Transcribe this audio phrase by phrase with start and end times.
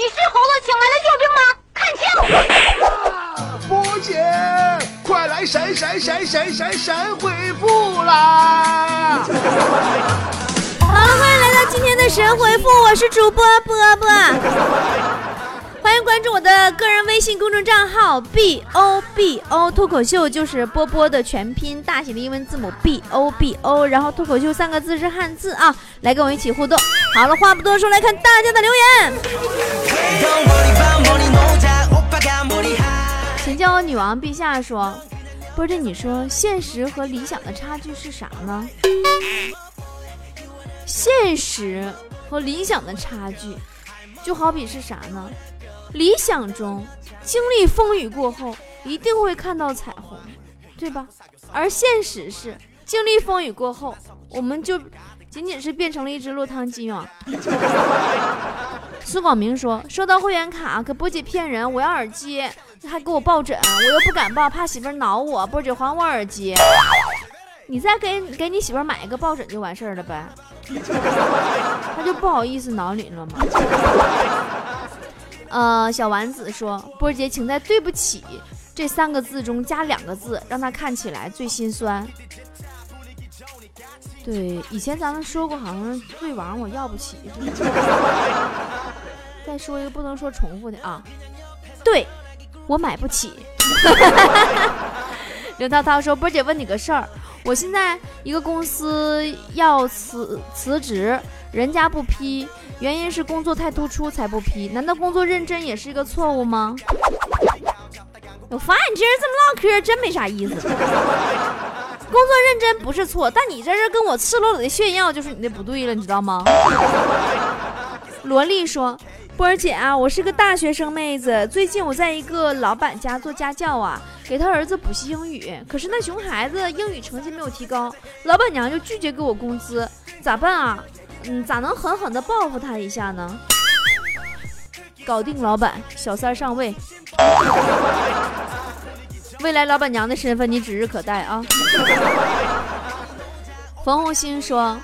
[0.00, 1.38] 你是猴子请来的救兵吗？
[1.76, 2.08] 看清！
[3.68, 4.16] 波姐，
[5.02, 7.30] 快来闪闪闪闪闪闪回
[7.60, 9.22] 复啦！
[10.80, 14.08] 好了，欢迎来到今天的神回复，我是主播波波。
[15.82, 26.78] 欢迎关注我的个人微信公众账号 b o b o 脱口秀，就是波波的全拼大写的英文字母 b o b o，然后脱口秀三个字是汉字啊，来跟我一起互动。
[27.14, 29.12] 好了，话不多说，来看大家的留言。
[33.44, 34.94] 请叫我女王陛下说，
[35.56, 38.68] 波姐，你说现实和理想的差距是啥呢？
[40.86, 41.92] 现实
[42.28, 43.56] 和理想的差距，
[44.22, 45.30] 就好比是啥呢？
[45.92, 46.86] 理想中，
[47.22, 50.18] 经历风雨过后，一定会看到彩虹，
[50.78, 51.06] 对吧？
[51.52, 53.96] 而现实是，经历风雨过后，
[54.30, 54.80] 我们就
[55.28, 57.08] 仅仅是变成了一只落汤鸡啊。
[59.10, 62.48] 苏广明说：“收到会员卡，可波姐骗人，我要耳机，
[62.88, 65.44] 还给我抱枕，我又不敢抱，怕媳妇挠我。
[65.48, 66.54] 波姐还我耳机，
[67.66, 70.24] 你再给给你媳妇买一个抱枕就完事儿了呗，
[71.96, 73.32] 他就不好意思挠你了吗？”
[75.50, 78.22] 呃，小丸子说：“波姐，请在‘对不起’
[78.76, 82.06] 这三个字中加两个字，让他看起来最心酸。”
[84.24, 87.16] 对，以前咱们说过，好像对王我要不起。
[89.46, 91.02] 再说一个不能说重复的啊，
[91.82, 92.06] 对
[92.66, 93.32] 我买不起。
[95.58, 97.06] 刘涛涛说：“波姐，问你个事儿，
[97.44, 99.22] 我现在一个公司
[99.54, 101.20] 要辞辞职，
[101.52, 102.48] 人家不批。”
[102.80, 106.74] 原因是工作太突出才不批，难道工作认真也是一个错误吗？
[108.48, 110.54] 我发现你这人这么唠嗑真没啥意思。
[112.10, 116.42] 工作认真不是错，但你在这跟我赤裸裸的炫耀就是你的不对了，你知道吗？
[118.24, 118.98] 萝莉说
[119.36, 127.92] ：“波儿姐啊，我是个大学生妹子，最近我在一个老板家做家教啊，给他儿子补习英语，可是那熊孩子英语成绩没有提高，
[128.24, 129.88] 老板娘就拒绝给我工资，
[130.20, 130.84] 咋办啊？”
[131.24, 133.38] 嗯，咋能狠狠的报复他一下呢？
[135.06, 136.74] 搞定老板，小三上位，
[139.42, 141.42] 未来老板娘的身份你指日可待啊！
[143.82, 144.76] 冯红心说：“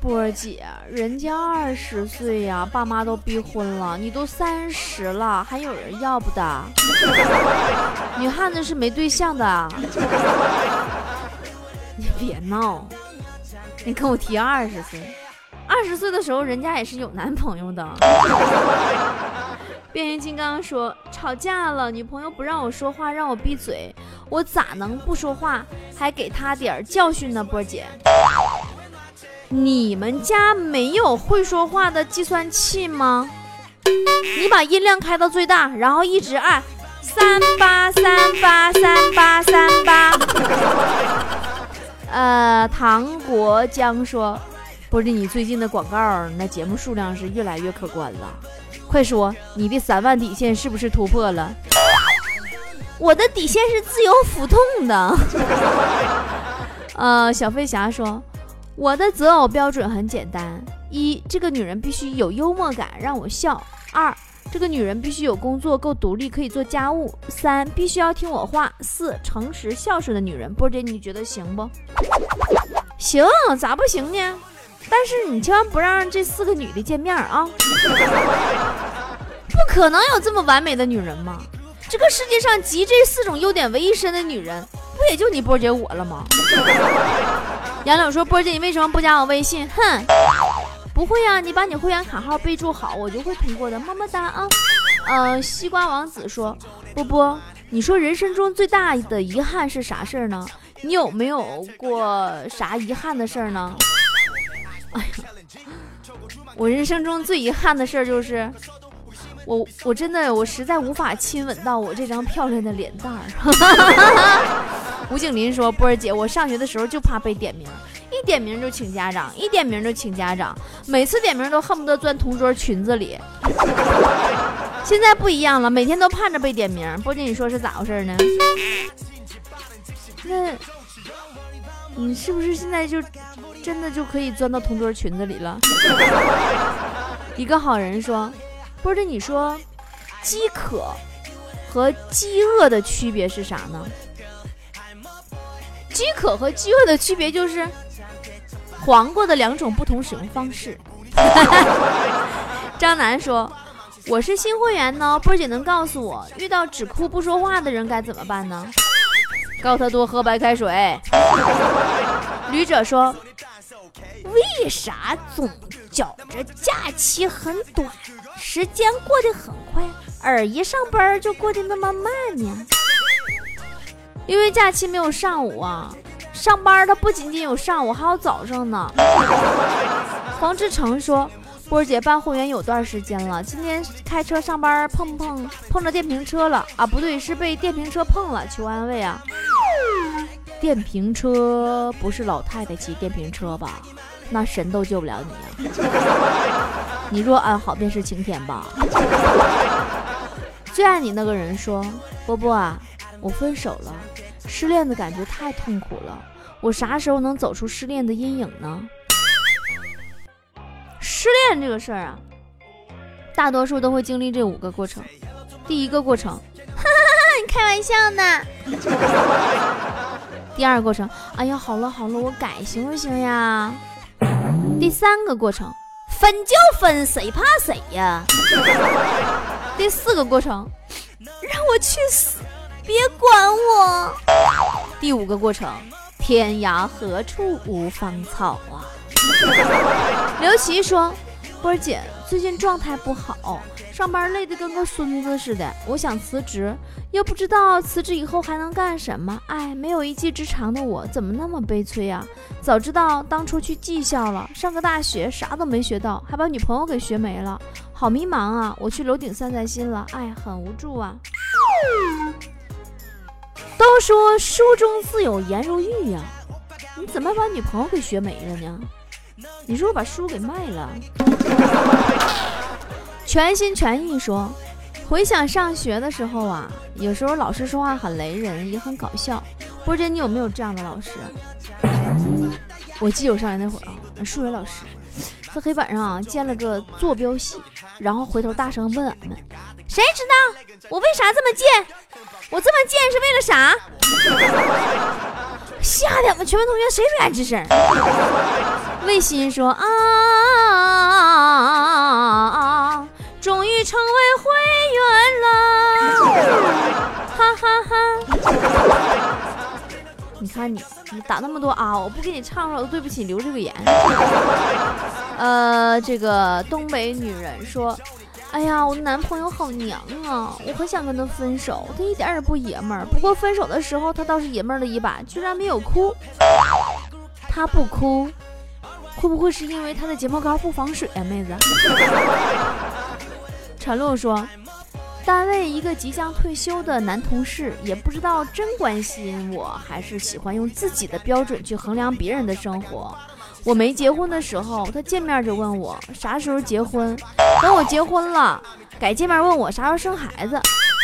[0.00, 6.62] 波儿姐，人家二十岁呀，爸妈都逼婚了，你都三十了，还有人要不的？
[8.20, 9.68] 女汉子是没对象的，
[11.96, 12.86] 你别闹，
[13.84, 15.00] 你跟我提二十岁。”
[15.66, 17.86] 二十岁的时候，人家也是有男朋友的。
[19.90, 23.94] 变形金刚说：“吵架了，女朋友不让我说话，让我闭嘴，
[24.28, 25.64] 我咋能不说话，
[25.96, 27.86] 还给他点儿教训呢？”波姐，
[29.48, 33.28] 你们家没有会说话的计算器吗？
[34.38, 36.62] 你把音量开到最大，然后一直按
[37.00, 38.04] 三八三
[38.42, 40.12] 八三八三八。
[42.12, 44.38] 呃，唐国江说。
[44.90, 48.34] 不是你最近的广告，那节目数量是越来越可观了。
[48.86, 51.54] 快说，你的三万底线是不是突破了？
[52.98, 55.16] 我的底线是自由浮动的。
[56.96, 58.20] 呃，小飞侠说，
[58.74, 60.60] 我的择偶标准很简单：
[60.90, 63.60] 一，这个女人必须有幽默感，让我笑；
[63.92, 64.16] 二，
[64.50, 70.52] 这个女人必须有工作，够独立，可以做家务；三，必须要听我话；四，诚实孝顺的女人。
[70.52, 71.68] 波姐，你觉得行不？
[72.96, 73.24] 行，
[73.58, 74.34] 咋不行呢？
[74.90, 77.48] 但是你千万不让这四个女的见面啊！
[79.50, 81.38] 不可能有这么完美的女人吗？
[81.88, 84.62] 这个世界上集这四种优点为一身的女人，
[84.96, 86.24] 不也就你波姐我了吗？
[87.84, 90.04] 杨柳说：“波姐，你为什么不加我微信？”哼，
[90.92, 93.80] 不会呀，你把你会员卡号备注好，我就会通过的。
[93.80, 94.46] 么么哒啊！
[95.06, 96.54] 呃，西瓜王子说
[96.94, 97.38] ：“波波，
[97.70, 100.46] 你说人生中最大的遗憾是啥事儿呢？
[100.82, 103.74] 你有没有过啥遗憾的事儿呢？”
[104.92, 105.08] 哎呀，
[106.56, 108.50] 我人生中最遗憾的事儿就是，
[109.46, 113.20] 我我真的我实在无法亲吻到我这张漂亮的脸蛋儿。
[115.10, 117.66] 吴景林说：“波儿姐，我上学的时候就怕被点名，
[118.10, 120.54] 一点名就请家长，一点名就请家长，
[120.86, 123.18] 每次点名都恨不得钻同桌裙子里。
[124.84, 126.86] 现在不一样了，每天都盼着被点名。
[127.02, 128.14] 波姐，你说是咋回事呢？
[130.24, 130.52] 那，
[131.96, 133.02] 你是不是现在就？”
[133.68, 135.58] 真的就可以钻到同桌裙子里了。
[137.36, 138.32] 一个好人说
[138.82, 139.54] ：“波姐，你说
[140.22, 140.90] 饥渴
[141.70, 143.86] 和饥饿的区别是啥呢？”
[145.92, 147.68] 饥渴和饥饿的区别就是
[148.80, 150.78] 黄瓜的两种不同使用方式。
[152.80, 153.52] 张楠说
[154.08, 158.66] ：“我是新会员呢，波姐能告诉我，遇到只哭不说话的人该怎么办呢？
[159.62, 160.98] 告他多喝白开水。
[162.50, 163.14] 旅者说
[164.24, 165.48] ：“为啥总
[165.90, 167.88] 觉着假期很短，
[168.36, 169.82] 时间过得很快，
[170.20, 172.66] 而一上班就过得那么慢呢？”
[174.26, 175.94] 因为假期没有上午啊，
[176.32, 178.92] 上班它不仅仅有上午，还有早上呢。
[180.40, 181.30] 黄志成说。
[181.68, 189.22] 波儿姐办会员有段时间了，今天开车上班碰碰碰着电瓶车了啊，不对，是被电瓶车碰了，求安慰啊！
[190.60, 193.80] 电瓶车不是老太太骑电瓶车吧？
[194.30, 195.24] 那神都救不了
[195.58, 195.74] 你呀！
[197.10, 198.66] 你若安好，便是晴天吧？
[200.74, 201.82] 最爱你那个人说
[202.26, 202.78] ：“波波啊，
[203.20, 203.94] 我分手了，
[204.46, 206.18] 失恋的感觉太痛苦了，
[206.60, 208.82] 我啥时候能走出失恋的阴影呢？”
[211.00, 212.18] 失恋这个事儿啊，
[213.34, 215.02] 大多数都会经历这五个过程。
[215.66, 216.90] 第一个过程，哈哈哈，
[217.40, 218.22] 你开玩笑呢。
[220.58, 223.72] 第二个过程，哎呀，好了好了，我改行不行呀？
[224.80, 225.72] 第三个过程，
[226.18, 228.24] 分就分，谁怕谁呀？
[229.76, 230.68] 第四个过程，
[231.20, 232.40] 让我去死，
[232.84, 234.12] 别管我。
[234.98, 235.72] 第五个过程，
[236.18, 238.82] 天涯何处无芳草啊。
[240.40, 241.14] 刘琦说
[241.60, 243.60] ：“波儿姐最近状态不好，
[243.92, 245.68] 上班累得跟个孙子似的。
[245.88, 246.72] 我想辞职，
[247.10, 249.40] 又不知道辞职以后还能干什么。
[249.48, 252.24] 哎，没有一技之长的我，怎么那么悲催呀？
[252.60, 257.60] 早知道当初去技校了，上个大学啥都没学到，还把女朋友给学没了，
[257.92, 258.76] 好迷茫啊！
[258.78, 261.16] 我去楼顶散散心了，哎，很无助啊。
[263.76, 266.20] 都说书中自有颜如玉呀，
[266.96, 268.78] 你怎么把女朋友给学没了呢？”
[269.66, 270.88] 你说我把书给卖了？
[273.26, 274.50] 全心全意说，
[275.08, 279.42] 回想上学的时候啊，有时候老师说话很雷人，也很搞笑。
[279.84, 281.10] 波姐，你有没有这样的老师？
[283.00, 284.84] 我记得我上学那会儿啊，数学老师
[285.54, 287.62] 在黑板上啊建了个坐标系，
[287.98, 289.36] 然后回头大声问俺们：
[289.86, 290.34] 谁知道
[290.88, 291.66] 我为啥这么建？
[292.50, 293.76] 我这么建是为了啥？
[295.80, 297.64] 吓得我们全班同学谁不敢吱声？
[299.08, 299.80] 魏鑫说啊，
[303.40, 304.52] 终于成为会
[304.92, 305.02] 员
[305.40, 305.48] 了，
[307.34, 307.96] 哈哈哈！
[310.38, 313.74] 你看你，你打那么多啊，我不给你唱了，对不起，留这个言。
[315.38, 317.98] 呃，这个东北女人说。
[318.50, 320.56] 哎呀，我的男朋友好娘啊！
[320.66, 323.04] 我很想跟他分手，他一点也不爷们儿。
[323.04, 326.14] 不过分手的时候，他倒是爷们儿了一把，居然没有哭。
[327.46, 328.30] 他不哭，
[329.20, 331.52] 会不会是因为他的睫毛膏不防水啊，妹子？
[333.78, 334.46] 陈露说，
[335.24, 343.16] 单位一个即将退休的男同事，也不知道真关心我还是喜欢用自己的标准去衡量别人的生活。
[343.64, 347.16] 我没结婚的时候，他见面就问我啥时候结婚。
[347.60, 348.62] 等我结婚了，
[349.00, 350.60] 改见面问我啥时候生孩子。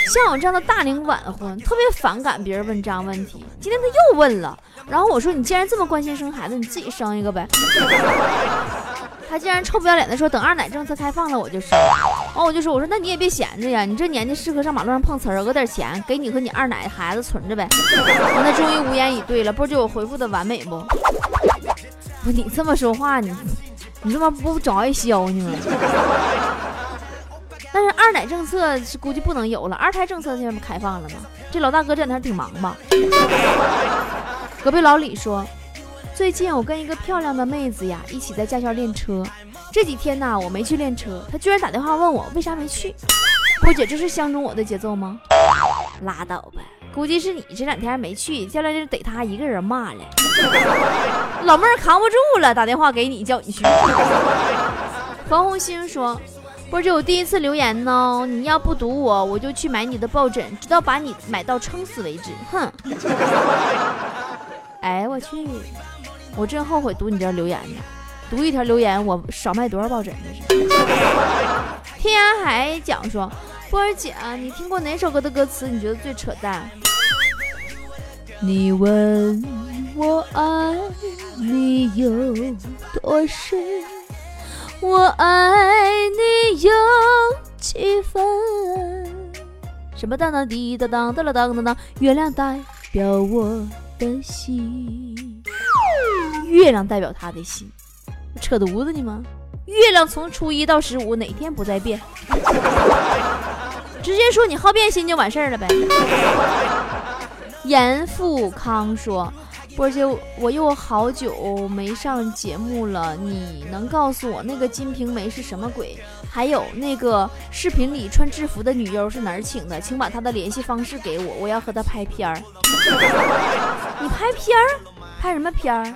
[0.06, 3.44] 像我这样的大龄晚婚，特别反感别人问这样问题。
[3.60, 7.46] 今天他又问了，然后我说：“你既然这么关心生孩子，你自己生一个呗。”
[9.28, 11.70] 他竟然臭不要脸的说：“等二奶政策开放了我就生。”
[12.36, 20.78] 哦，我就说：“我说那你也别闲着呀，你这年纪适合上马路上碰瓷儿，讹点钱给你和你二奶孩子存着呗。”他终于无言以对了，不知道我回复的完美不？
[22.22, 23.34] 不，你这么说话，你
[24.02, 25.58] 你这么不找挨削呢吗？
[27.74, 31.16] 但是二奶政策是估计不能有了，二胎政策现在不开放了吗？
[31.50, 32.76] 这老大哥这两天挺忙吧？
[34.62, 35.44] 隔壁老李说，
[36.14, 39.24] 最近我跟一个漂亮的妹子呀一起在驾校练车，
[39.72, 42.94] 这几天呢我没去练车，她居然打电话问我为啥没去。
[43.60, 45.18] 波姐，这是相中我的节奏吗？
[46.02, 46.62] 拉倒吧。
[46.94, 50.04] 估计是你这两天没去，教练就得他一个人骂了。
[51.42, 53.64] 老妹儿扛不住了，打电话给你，叫你去。
[55.28, 56.20] 冯红星说
[56.74, 62.68] ：“波姐，我第一次留言呢，你要不读我，我就去买你的抱枕，直到把你买到撑死为止。”哼！
[64.82, 65.46] 哎，我去，
[66.34, 67.80] 我真后悔读你这留言呢。
[68.28, 70.12] 读一条留言，我少卖多少抱枕？
[70.48, 70.68] 这是。
[71.96, 73.30] 天涯海角说。
[73.70, 76.68] 波儿姐，你听过哪首歌的歌词你觉得最扯淡？
[78.40, 79.40] 你问
[79.94, 80.76] 我爱
[81.36, 82.10] 你有
[83.00, 83.60] 多深，
[84.84, 86.70] 我爱你有
[87.56, 88.22] 几分？
[89.96, 92.60] 什么当当滴当当当当当当，月亮代
[92.92, 93.66] 表我
[93.98, 95.42] 的心，
[96.44, 97.66] 月亮代表他的心，
[98.42, 99.22] 扯犊子呢吗？
[99.64, 101.98] 月亮从初一到十五哪天不在变？
[104.02, 105.66] 直接说你好变心就完事儿了呗。
[107.64, 109.32] 严富康说。
[109.76, 110.04] 波姐，
[110.38, 115.98] 我又好久没上节目了，你能告诉我那个金瓶梅是什么鬼？
[116.30, 119.80] 还有那个视频里穿制服的女优是哪儿请的？
[119.80, 122.36] 请把她的联系方式给我，我要和她拍片儿。
[124.00, 124.80] 你拍片儿？
[125.20, 125.94] 拍什么片儿？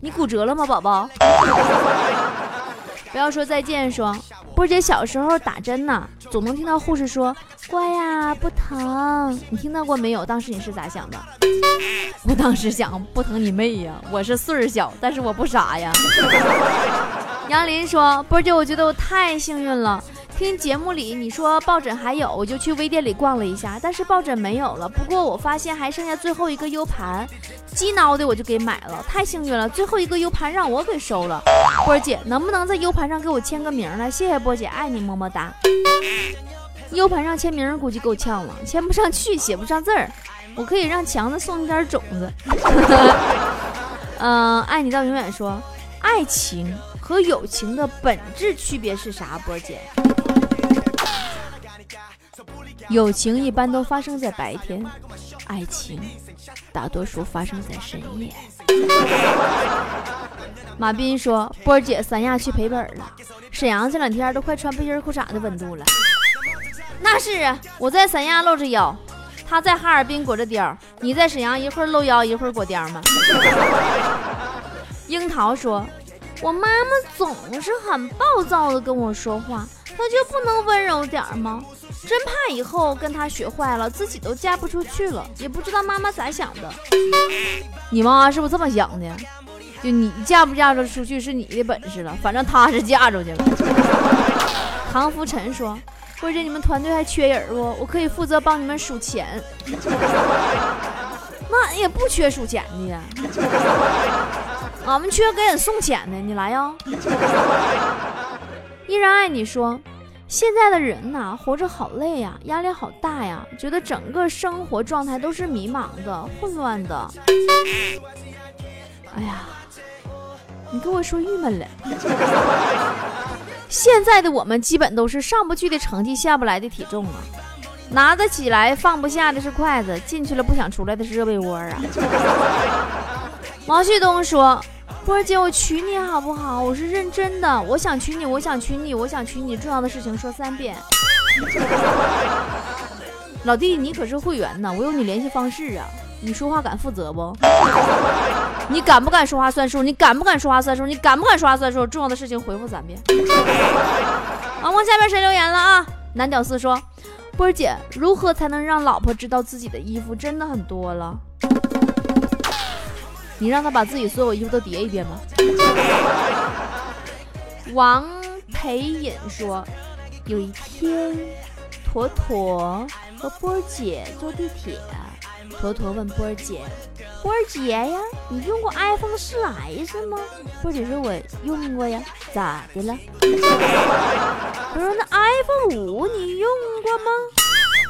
[0.00, 1.08] 你骨折了吗，宝宝？
[3.12, 4.16] 不要说再见，说
[4.54, 7.34] 波姐小时候打针呢，总能听到护士说
[7.68, 9.38] 乖呀，不疼。
[9.50, 10.24] 你听到过没有？
[10.24, 11.18] 当时你是咋想的？
[12.24, 13.94] 我当时想，不疼你妹呀！
[14.10, 15.90] 我是岁数小，但是我不傻呀。
[17.48, 20.02] 杨林说，波姐，我觉得我太幸运了。
[20.40, 24.88] 听节目里你说抱枕还有，我就去微店里逛了一下，但是抱枕没有了。
[24.88, 27.28] 不过我发现还剩下最后一个 U 盘，
[27.74, 29.68] 鸡挠的我就给买了，太幸运了。
[29.68, 31.42] 最后一个 U 盘让我给收了。
[31.84, 34.10] 波姐能不能在 U 盘上给我签个名呢？
[34.10, 35.52] 谢谢波姐，爱你么么哒。
[36.92, 40.10] U 盘上签名估计够呛了，签不上去，写不上字儿。
[40.54, 42.32] 我可以让强子送你点种子。
[44.18, 45.30] 嗯， 爱你到永远。
[45.30, 45.60] 说
[46.00, 49.38] 爱情和友情的本质区别是啥？
[49.44, 49.78] 波姐。
[52.88, 54.84] 友情一般都发生在白天，
[55.46, 56.00] 爱情
[56.72, 58.32] 大多数发生在深夜。
[60.78, 63.12] 马斌说：“波儿姐，三亚去赔本了，
[63.50, 65.84] 沈阳这两天都快穿背心裤衩的温度了。”
[67.02, 68.94] 那是啊，我在三亚露着腰，
[69.46, 73.02] 他在哈尔滨裹着貂，你在沈阳一会儿露腰一会儿裹貂吗？
[75.06, 75.84] 樱桃说
[76.40, 81.62] ：“我妈妈总是很暴躁的跟我说话，她就不能温柔点吗？”
[82.06, 86.72] 真怕以后跟他学坏了，自己都嫁不出去了，也不知道妈妈咋想的。
[87.90, 89.06] 你妈是不是这么想的？
[89.82, 93.44] 就你嫁不嫁得出去是你的本事了，反正她是嫁出去了。
[94.92, 95.78] 唐福晨说
[96.20, 97.74] ：“或者你们团队还缺人不？
[97.80, 99.42] 我可以负责帮你们数钱。
[101.50, 103.00] 那也不缺数钱的呀，
[104.84, 106.70] 俺们缺给人送钱的，你来呀。
[108.86, 109.80] 依然爱你说。”
[110.30, 117.10] 现在的人呐，活着好累呀，压力好大呀，觉得整个生活状态都是迷茫的、混乱的。
[119.16, 119.48] 哎呀，
[120.70, 121.66] 你给我说郁闷了。
[123.68, 127.18] 现在的我们基本都是上不去的成绩，下不来的体重啊，
[127.90, 131.76] 拿得起来放不下的是筷子，进去了不想出来的是热被窝啊。
[133.66, 134.64] 毛旭东说。
[135.10, 136.62] 波儿姐，我娶你好不好？
[136.62, 139.56] 我是认真的，我想娶你，我想娶你，我想娶你。
[139.56, 140.76] 重要的事情说三遍。
[143.42, 145.84] 老弟，你可是会员呢，我有你联系方式啊。
[146.20, 147.36] 你说话敢负责不？
[148.68, 149.82] 你敢不敢说话算数？
[149.82, 150.86] 你敢不敢说话算数？
[150.86, 151.84] 你敢不敢说话算数？
[151.84, 152.96] 重要的事情回复三遍。
[154.62, 155.84] 王光下边谁留言了啊？
[156.14, 156.80] 男屌丝说：
[157.36, 161.18] 波儿姐，如何才能让老婆知道自己的衣服真的很多了？
[163.40, 165.18] 你让他把自己所有衣服都叠一遍吗？
[167.72, 168.04] 王
[168.52, 169.64] 培隐说，
[170.26, 171.16] 有一天，
[171.84, 172.86] 坨坨
[173.18, 174.78] 和波儿姐坐地铁，
[175.58, 176.60] 坨坨问波儿姐
[177.22, 180.18] ：“波儿姐呀，你用过 iPhone 四 S 吗？”
[180.60, 182.02] 波儿姐说：“我用过呀，
[182.34, 182.94] 咋的了？”
[184.74, 186.50] 他说：“那 iPhone 五你用
[186.82, 187.04] 过吗？”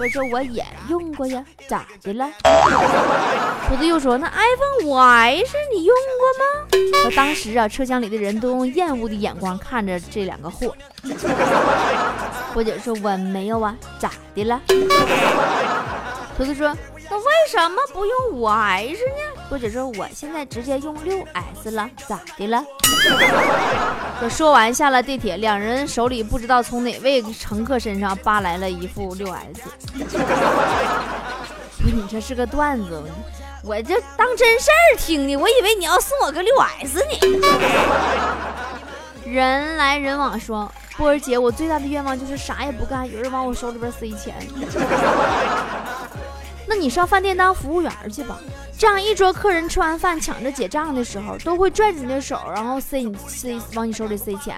[0.00, 2.26] 我说我也用过呀，咋的了？
[3.68, 7.04] 兔子又说那 iPhone 五 S 你用过吗？
[7.04, 10.74] 我当时啊，车厢里的人都用厌恶的眼光看着这两个货。
[12.54, 14.58] 波姐说我没有啊，咋的了？
[16.34, 16.74] 兔子说
[17.10, 19.42] 那为什么不用五 S 呢？
[19.48, 22.64] 波姐说我现在直接用六 S 了，咋的了？
[24.20, 29.62] 这说完下了地铁，两人手里不知道从哪位乘客身上扒来了一副六 S。
[31.82, 33.02] 你这是个段子，
[33.64, 37.48] 我这当真事儿听的，我以为你要送我个六 S 呢。
[39.26, 44.36] 人来人往说，波儿姐，我最大的愿望就是啥也不干，有人往我手里边塞钱。
[46.66, 48.38] 那你上饭店当服务员去吧，
[48.78, 54.56] 这样一桌客人吃完饭抢着结账的时候，都会拽着你的手，然后塞你塞往你手里塞钱。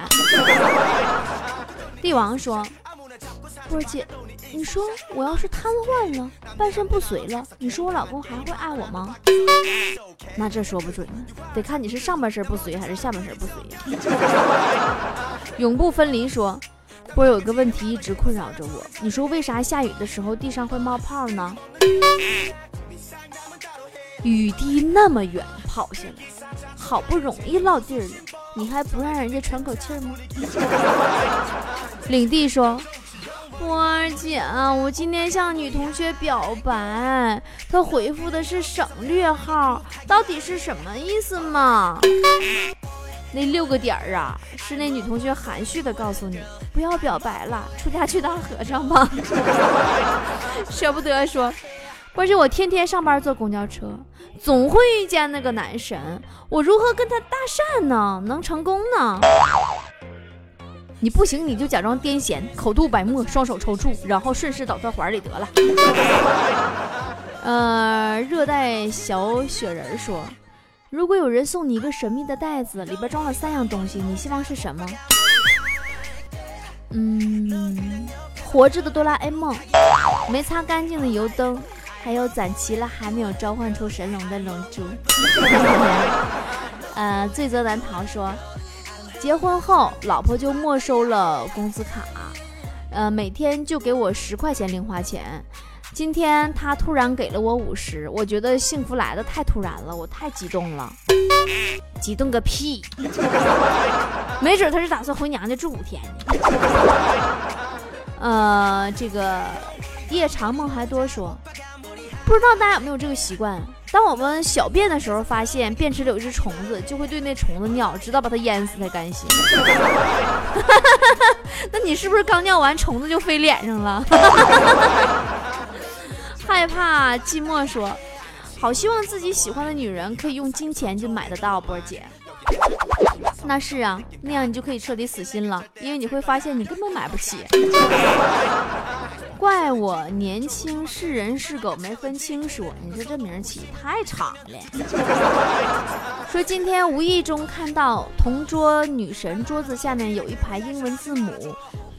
[2.00, 2.66] 帝王说
[3.70, 4.06] ：“波姐，
[4.52, 9.16] 你说我要是瘫痪了，半身不遂了，你说我老公还会爱我吗？”
[10.36, 11.06] 那这说不准，
[11.54, 13.54] 得看你是上半身不遂还是下半身不遂。
[15.58, 16.58] 永不分离说。
[17.14, 21.56] 波有一个问题一直困扰着我，你说为啥下雨的时候地上会冒泡呢？
[24.22, 26.24] 雨滴那么远跑下来，
[26.76, 28.06] 好不容易落地了，
[28.54, 30.14] 你还不让人家喘口气吗？
[32.08, 32.80] 领地说。
[33.58, 34.42] 波儿姐，
[34.82, 37.40] 我今天向女同学表白，
[37.70, 42.00] 她回复的是省略号，到底是什么意思嘛？
[43.32, 46.38] 那六个点儿啊，是那女同学含蓄的告诉你，
[46.72, 49.08] 不要表白了，出家去当和尚吧。
[50.70, 51.52] 舍不得说，
[52.14, 53.86] 关键，我天天上班坐公交车，
[54.38, 55.98] 总会遇见那个男神，
[56.50, 58.22] 我如何跟他搭讪呢？
[58.26, 59.18] 能成功呢？
[61.00, 65.48] 你不行，你就假装癫痫，口吐白沫，双手抽搐，然后顺势倒他怀里得了。
[67.42, 70.24] 呃，热带小雪人说，
[70.92, 74.86] 如果有人送你一个神秘的袋子，里边装了三样东西，你希望是什么？
[76.90, 78.06] 嗯，
[78.44, 79.56] 活着的哆啦 A 梦，
[80.28, 81.58] 没擦干净的油灯，
[82.04, 84.82] 还有攒齐了还没有召唤出神龙的龙珠。
[86.94, 88.30] 呃，罪责难逃说。
[89.18, 92.02] 结婚后，老婆就没收了工资卡，
[92.92, 95.42] 呃，每天就给我十块钱零花钱。
[95.94, 100.92] 今天他突然给了我五十，我觉得幸福来的太突然了，我太激动了。
[102.00, 102.82] 激动个屁！
[104.40, 106.00] 没准他是打算回娘家住五天。
[108.20, 109.42] 呃，这个
[110.10, 111.36] 夜长梦还多说，
[112.24, 113.60] 不知道大家有没有这个习惯？
[113.92, 119.28] 当我们小便的时候，发现便池里有一只虫子，就会对那虫子尿，直到把它淹死才甘心。
[121.70, 124.02] 那你是不是刚尿完，虫子就飞脸上了？
[126.48, 127.94] 害怕寂寞说，
[128.58, 131.60] 好希望自己喜欢的女人可以用金钱就买得到。
[131.60, 132.02] 波姐，
[133.44, 137.44] 那是啊，那样你就可以彻底死心了，因为你会发现你根本买不起。
[139.42, 144.56] 怪我年轻是人是狗没分清说，你说这名起太长了。
[146.30, 151.32] 说今天无意中看到同桌女神桌子下面有一排英文字母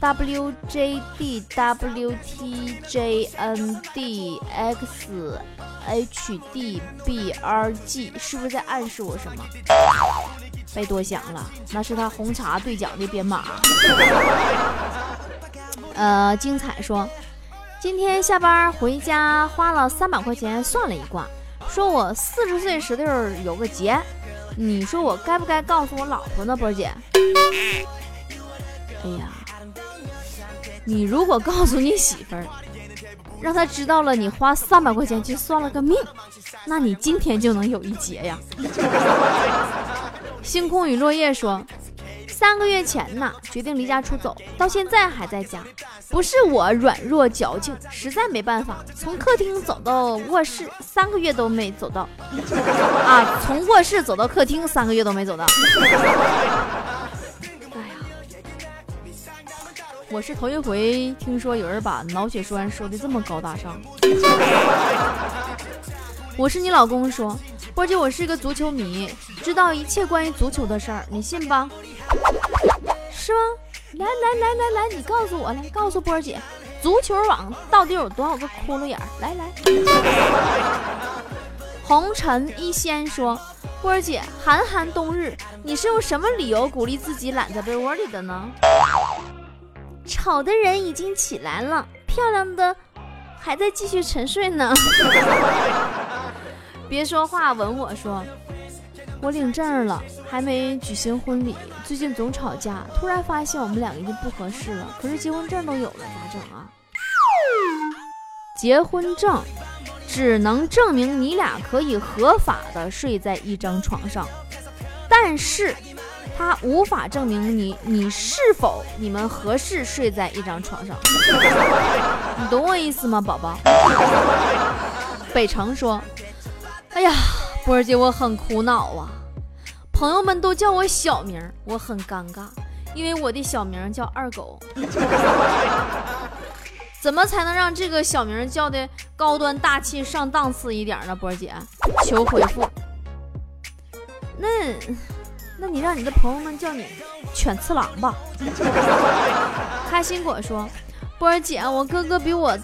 [0.00, 5.38] W J D W T J N D X
[5.86, 9.44] H D B R G，是不是在暗示我什么？
[10.74, 13.44] 别多想了，那是他红茶兑奖的编码。
[15.94, 17.06] 呃，精彩说。
[17.84, 21.26] 今天下班回家花了三百块钱算了一卦，
[21.68, 23.04] 说我四十岁时候
[23.44, 24.00] 有个劫，
[24.56, 26.90] 你说我该不该告诉我老婆呢，波姐？
[29.04, 29.28] 哎呀，
[30.86, 32.46] 你如果告诉你媳妇儿，
[33.38, 35.94] 让她知道了你花三百块钱去算了个命，
[36.64, 38.38] 那你今天就能有一劫呀。
[40.42, 41.62] 星空与落叶说。
[42.44, 45.64] 三个月前呢，决定离家出走，到现在还在家。
[46.10, 48.84] 不是我软弱矫情，实在没办法。
[48.94, 52.06] 从客厅走到卧室，三个月都没走到。
[53.02, 55.46] 啊，从卧室走到客厅，三个月都没走到。
[57.72, 57.94] 哎呀，
[60.10, 63.80] 我是头一回听说有人把脑血栓说的这么高大上。
[66.36, 67.34] 我是你老公说，
[67.74, 71.68] 波姐，我是个足球迷，知道一切关于足球的事儿，你信吧？
[73.10, 73.40] 是吗？
[73.94, 76.40] 来来来来来，你告诉我来，告诉波儿姐，
[76.80, 79.02] 足球网到底有多少个窟窿眼儿？
[79.20, 79.50] 来来。
[81.82, 83.36] 红尘一仙说，
[83.82, 88.48] 波儿姐，寒寒冬日，你是用什么理由鼓励自己懒在被窝里的呢？
[90.06, 92.76] 丑的人已经起来了，漂亮的
[93.40, 94.72] 还在继续沉睡呢。
[96.88, 98.22] 别说话，吻我说。
[99.20, 101.56] 我领证了，还没举行婚礼。
[101.84, 104.86] 最近总吵架，突然发现我们两个已经不合适了。
[105.00, 106.68] 可是结婚证都有了，咋整啊？
[108.60, 109.42] 结婚证
[110.06, 114.28] 只能证明你俩可以合法的睡在一张床上，
[115.08, 115.74] 但是
[116.36, 120.94] 它无法证明你你是否你们合适睡在一张床上。
[122.38, 123.58] 你懂我意思吗，宝宝？
[125.32, 126.00] 北城说
[126.94, 127.12] ：“哎呀。”
[127.64, 129.08] 波儿姐，我很苦恼啊，
[129.90, 132.42] 朋友们都叫我小名，我很尴尬，
[132.94, 134.60] 因为我的小名叫二狗。
[137.00, 141.16] 怎么才能让这个小名叫的高端大气上档次一点呢？
[141.16, 141.54] 波儿姐，
[142.04, 142.68] 求回复。
[144.36, 144.46] 那，
[145.58, 146.84] 那你让你的朋友们叫你
[147.32, 148.14] 犬次郎吧。
[149.88, 150.68] 开心果说，
[151.18, 152.54] 波儿姐，我哥哥比我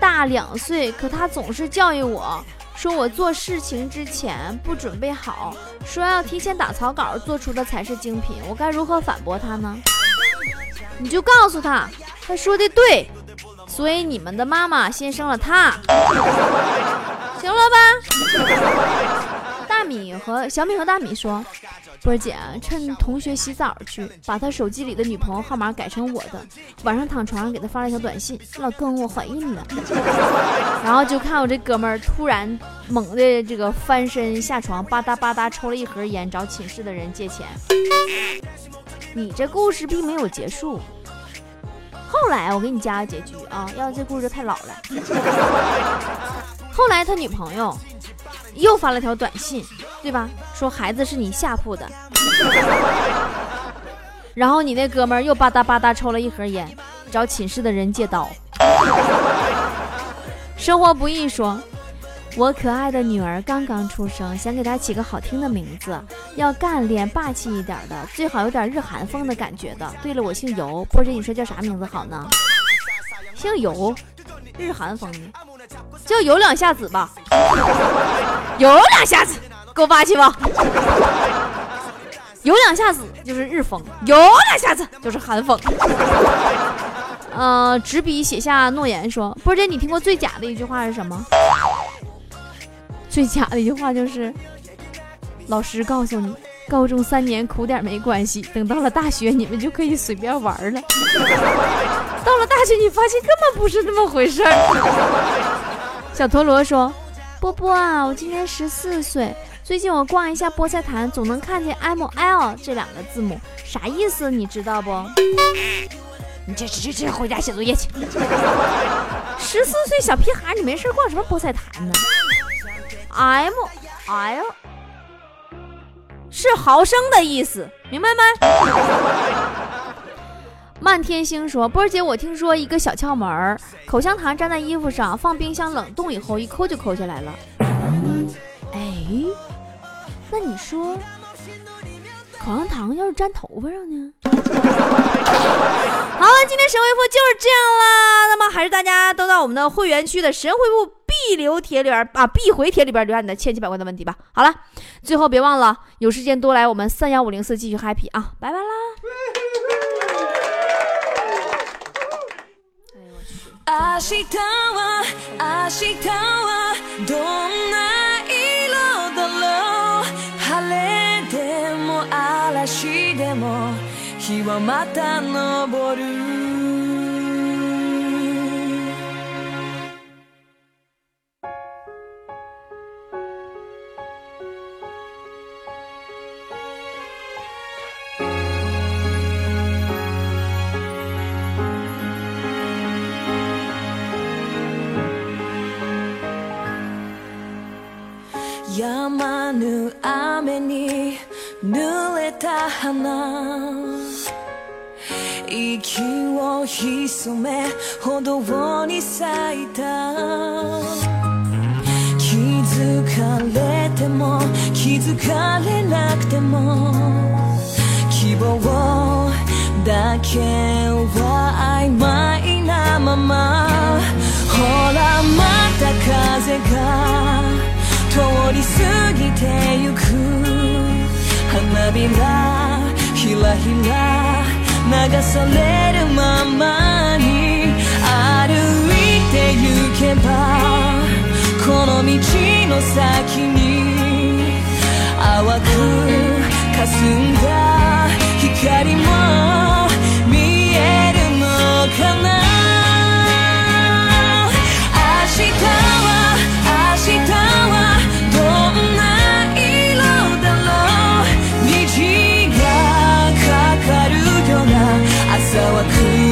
[0.00, 2.42] 大两岁，可他总是教育我。
[2.76, 9.76] 说我做事情之前不准备好，说要提前打草稿做出的才是精品，我该如何反驳他呢？
[10.98, 11.88] 你就告诉他，
[12.26, 13.10] 他说的对，
[13.66, 15.72] 所以你们的妈妈先生了他，
[17.40, 19.15] 行了吧？
[19.86, 21.44] 米和小米和大米说，
[22.02, 26.46] 波姐趁同学洗澡去，把他手机里的女朋友号码改成我的，
[26.82, 29.66] 晚上躺床上给他发了一条短信：“老公，我怀孕了。
[30.84, 37.46] ”然后就看我这哥们儿突然猛的这个翻身下床，吧嗒吧嗒抽了一盒烟，找寝室的人借钱。
[39.14, 40.80] 你这故事并没有结束。
[42.08, 44.74] 后来我给你加个结局啊，要不这故事就太老了。
[46.76, 47.74] 后来他女朋友
[48.54, 49.64] 又发了条短信，
[50.02, 50.28] 对吧？
[50.54, 51.90] 说孩子是你下铺的。
[54.34, 56.68] 然后你那哥们儿又吧嗒吧嗒抽了一盒烟，
[57.10, 58.28] 找寝室的人借刀。
[60.58, 61.58] 生活不易说。
[62.36, 65.98] 我可爱的女儿刚刚出生，想给她起个好听的名字，
[66.34, 69.90] 要干练霸气一点的，最好有点日韩风的感觉的。
[70.02, 72.28] 对了，我姓尤，波姐，你说叫啥名字好呢？
[73.34, 73.94] 姓尤，
[74.58, 75.18] 日韩风的，
[76.06, 77.10] 叫有两下子吧。
[78.58, 79.38] 有两下子，
[79.74, 80.34] 给我发去吧。
[82.42, 85.58] 有两下子就是日风，有两下子就是韩风。
[87.34, 91.22] 呃，执笔写下诺言说，波姐，你听过最假的一句话是什么？
[93.10, 94.32] 最假的一句话就是，
[95.48, 96.34] 老师告诉你，
[96.68, 100.80] 高中三年苦点没关系，等到了大学你们就可以随便玩了。
[102.24, 105.55] 到了大学你发现根本不是那么回事儿。
[106.16, 106.90] 小陀螺说
[107.38, 114.90] ：“波波啊，我今年十四岁，最近我逛一下菠菜坛，总能看见 M L 这两个字母，啥意思你知道不？
[116.46, 117.90] 你这这这回家写作业去。
[119.38, 121.92] 十四岁小屁孩，你没事逛什么菠菜坛呢？”
[123.12, 123.52] M
[124.06, 124.46] L
[126.30, 128.22] 是毫升的意思，明白吗？
[130.86, 137.34] 漫天星说：“波儿姐，我听说一个小窍门儿，口香糖粘在衣服上，放冰箱冷冻以后，一抠就抠下来了。”
[138.72, 138.94] 哎，
[140.30, 140.96] 那你说
[142.38, 144.12] 口香糖要是粘头发上呢？
[144.22, 144.30] 好
[146.24, 148.28] 了，今天神回复就是这样啦。
[148.28, 150.92] 那么还是大家都到我们的会员区的神回复。
[151.28, 154.14] 必留帖里边啊，必回帖里边留下你的千奇百怪的问题吧。
[154.32, 154.54] 好了，
[155.02, 158.64] 最后别忘了有时间多来我们三幺五零四继续 happy 啊，拜拜啦！
[163.68, 165.02] 明日は
[165.40, 166.72] 明日は
[167.08, 167.18] どん
[167.72, 167.74] な
[168.30, 168.70] 色
[169.16, 169.42] だろ
[170.02, 170.06] う。
[170.38, 173.74] 晴れでも嵐でも
[174.20, 176.65] 日はまた昇る。
[202.68, 203.86] 花。
[205.48, 206.02] 息
[206.36, 207.66] を潜め
[208.00, 211.16] 歩道に咲いた。
[212.18, 214.40] 気づかれても
[214.74, 216.92] 気づかれなくても
[218.10, 219.30] 希望
[219.84, 220.40] だけ
[221.14, 223.68] は曖昧なまま
[224.50, 224.56] ほ
[224.92, 226.74] らまた風が
[228.10, 228.14] 通
[228.52, 229.44] り過ぎて
[229.82, 231.05] ゆく。
[231.92, 232.80] びら
[233.14, 234.44] ひらひら
[234.86, 237.24] 流されるままに
[238.02, 238.52] 歩
[238.92, 238.94] い
[239.30, 239.64] てゆ
[239.98, 240.26] けば
[241.64, 242.10] この道
[242.68, 242.96] の先
[243.38, 243.56] に
[245.18, 245.64] 淡く
[246.76, 246.86] 霞
[247.30, 247.46] んだ
[248.40, 249.02] 光も
[250.28, 250.34] 見
[250.74, 251.44] えるの
[251.96, 252.26] かな。
[254.92, 256.06] 明日は
[257.06, 257.55] 明日
[265.56, 266.25] So I could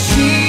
[0.00, 0.39] 日